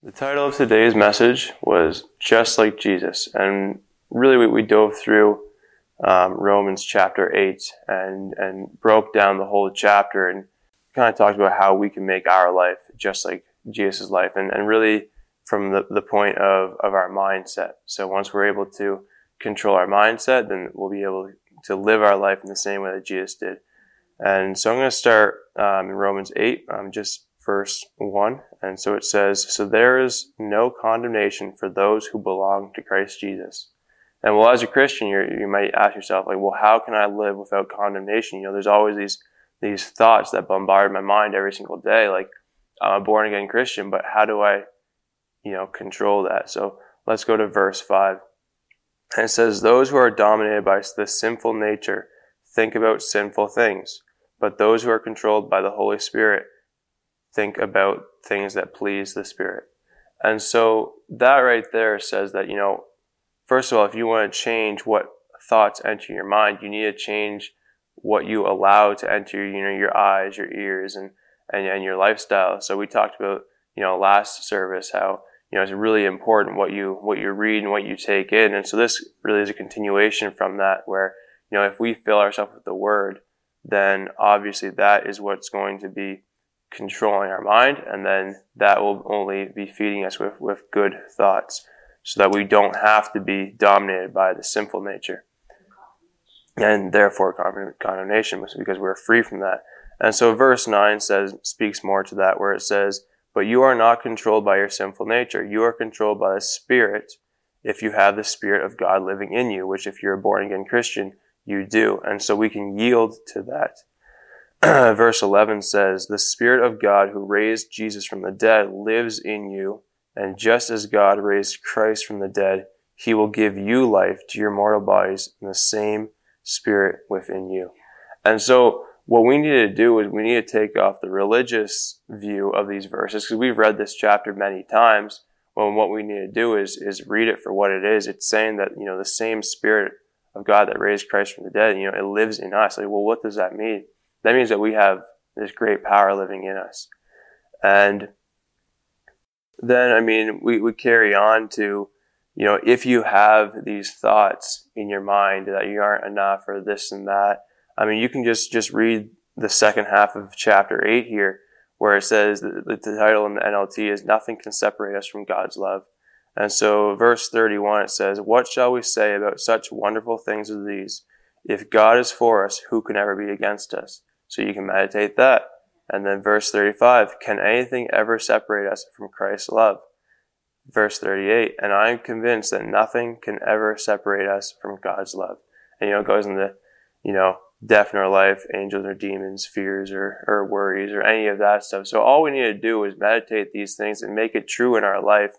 [0.00, 3.28] The title of today's message was Just Like Jesus.
[3.34, 5.40] And really, we, we dove through
[6.04, 10.44] um, Romans chapter 8 and, and broke down the whole chapter and
[10.94, 14.36] kind of talked about how we can make our life just like Jesus' life.
[14.36, 15.08] And, and really,
[15.44, 17.72] from the, the point of, of our mindset.
[17.86, 19.00] So once we're able to
[19.40, 21.32] control our mindset, then we'll be able
[21.64, 23.56] to live our life in the same way that Jesus did.
[24.20, 28.40] And so I'm going to start um, in Romans 8, um, just verse 1.
[28.60, 33.20] And so it says, So there is no condemnation for those who belong to Christ
[33.20, 33.70] Jesus.
[34.22, 37.06] And well, as a Christian, you you might ask yourself, like, well, how can I
[37.06, 38.40] live without condemnation?
[38.40, 39.18] You know, there's always these,
[39.62, 42.10] these thoughts that bombard my mind every single day.
[42.10, 42.28] Like,
[42.82, 44.64] I'm a born again Christian, but how do I,
[45.42, 46.50] you know, control that?
[46.50, 48.18] So let's go to verse 5.
[49.16, 52.08] And it says, Those who are dominated by the sinful nature
[52.54, 54.02] think about sinful things,
[54.38, 56.44] but those who are controlled by the Holy Spirit
[57.34, 59.64] think about things that please the Spirit.
[60.22, 62.84] And so that right there says that, you know,
[63.46, 65.06] first of all, if you want to change what
[65.48, 67.52] thoughts enter your mind, you need to change
[67.94, 71.10] what you allow to enter, you know, your eyes, your ears, and,
[71.52, 72.60] and, and your lifestyle.
[72.60, 73.42] So we talked about,
[73.76, 77.62] you know, last service, how, you know, it's really important what you, what you read
[77.62, 78.54] and what you take in.
[78.54, 81.14] And so this really is a continuation from that where,
[81.50, 83.20] you know, if we fill ourselves with the word,
[83.64, 86.22] then obviously that is what's going to be
[86.70, 91.66] controlling our mind, and then that will only be feeding us with, with good thoughts
[92.02, 95.24] so that we don't have to be dominated by the sinful nature
[96.56, 97.34] and therefore
[97.80, 99.62] condemnation because we're free from that.
[100.00, 103.74] And so verse 9 says, speaks more to that where it says, but you are
[103.74, 105.44] not controlled by your sinful nature.
[105.44, 107.12] You are controlled by the Spirit
[107.62, 110.46] if you have the Spirit of God living in you, which if you're a born
[110.46, 111.12] again Christian,
[111.44, 112.00] you do.
[112.04, 113.78] And so we can yield to that.
[114.62, 119.50] verse 11 says, The Spirit of God who raised Jesus from the dead lives in
[119.50, 119.82] you,
[120.16, 124.38] and just as God raised Christ from the dead, he will give you life to
[124.40, 126.08] your mortal bodies in the same
[126.42, 127.70] Spirit within you.
[128.24, 132.00] And so, what we need to do is we need to take off the religious
[132.08, 135.22] view of these verses, because we've read this chapter many times.
[135.54, 138.08] Well, what we need to do is, is read it for what it is.
[138.08, 139.92] It's saying that, you know, the same Spirit
[140.34, 142.76] of God that raised Christ from the dead, you know, it lives in us.
[142.76, 143.84] Like, well, what does that mean?
[144.24, 144.98] That means that we have
[145.36, 146.88] this great power living in us.
[147.62, 148.08] And
[149.58, 151.88] then, I mean, we, we carry on to,
[152.34, 156.60] you know, if you have these thoughts in your mind that you aren't enough or
[156.60, 157.40] this and that,
[157.76, 161.40] I mean, you can just, just read the second half of chapter 8 here,
[161.78, 165.24] where it says that the title in the NLT is Nothing Can Separate Us from
[165.24, 165.82] God's Love.
[166.36, 170.64] And so, verse 31, it says, What shall we say about such wonderful things as
[170.64, 171.04] these?
[171.44, 174.02] If God is for us, who can ever be against us?
[174.28, 175.42] So you can meditate that.
[175.90, 179.78] And then verse 35, can anything ever separate us from Christ's love?
[180.70, 185.38] Verse 38, and I am convinced that nothing can ever separate us from God's love.
[185.80, 186.50] And you know, it goes into,
[187.02, 191.26] you know, death in our life, angels or demons, fears or, or worries or any
[191.26, 191.86] of that stuff.
[191.86, 194.84] So all we need to do is meditate these things and make it true in
[194.84, 195.34] our life.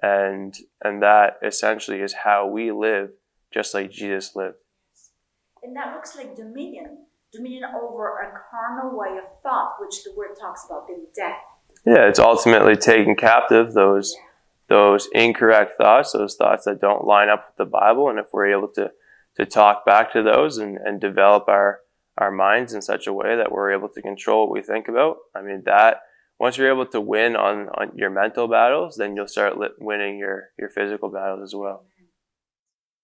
[0.00, 3.10] And, and that essentially is how we live
[3.52, 4.56] just like Jesus lived.
[5.62, 10.36] And that looks like dominion dominion over a carnal way of thought, which the word
[10.38, 11.40] talks about being death.
[11.86, 14.26] Yeah, it's ultimately taking captive those yeah.
[14.68, 18.56] those incorrect thoughts, those thoughts that don't line up with the Bible, and if we're
[18.56, 18.90] able to
[19.36, 21.80] to talk back to those and, and develop our
[22.18, 25.16] our minds in such a way that we're able to control what we think about.
[25.34, 26.02] I mean that
[26.40, 30.48] once you're able to win on, on your mental battles, then you'll start winning your,
[30.58, 31.84] your physical battles as well.